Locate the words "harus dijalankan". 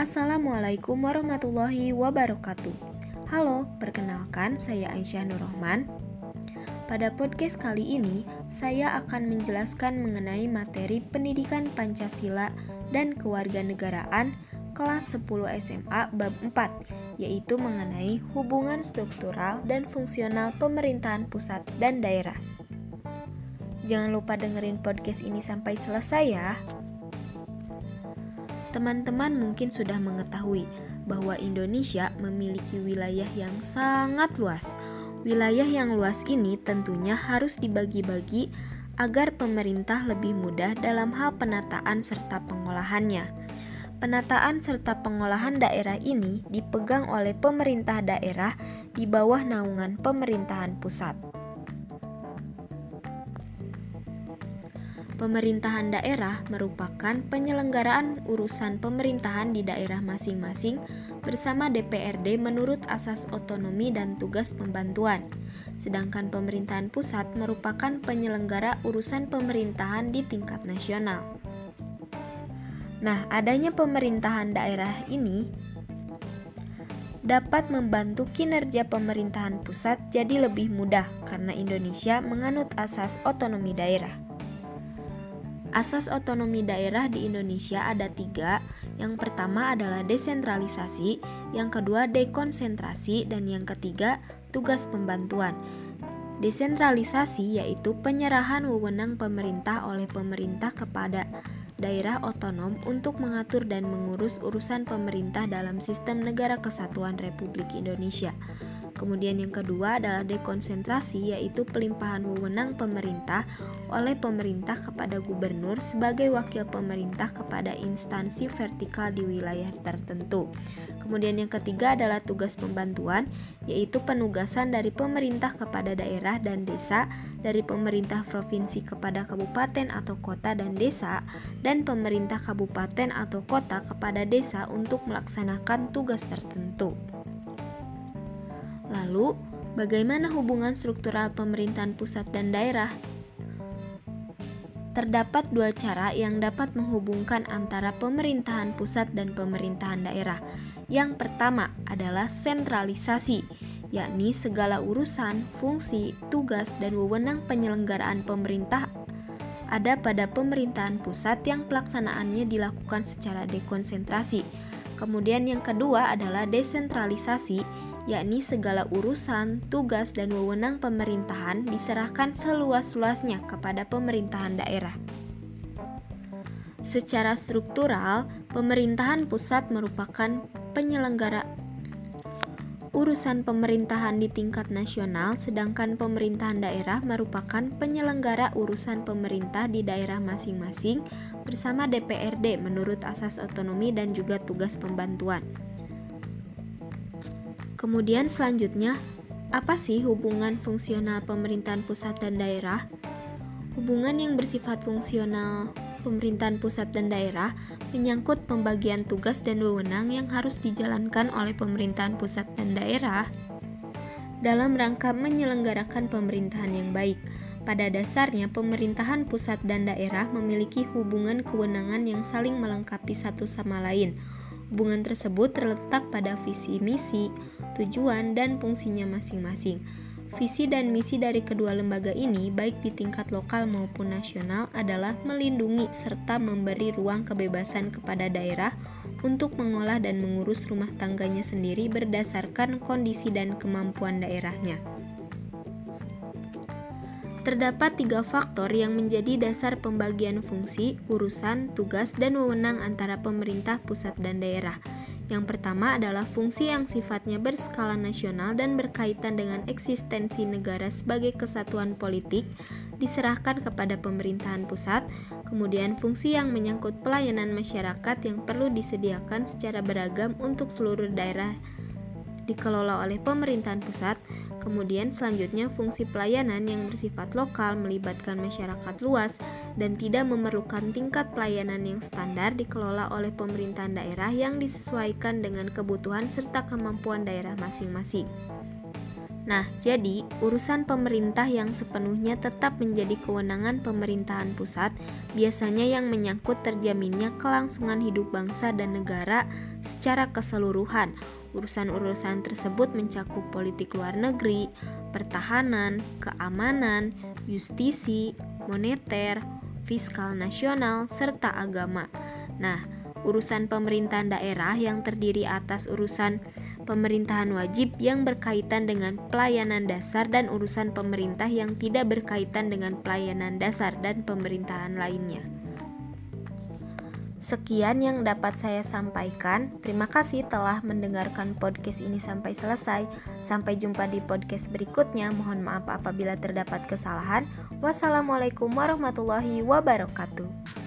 210.28-211.32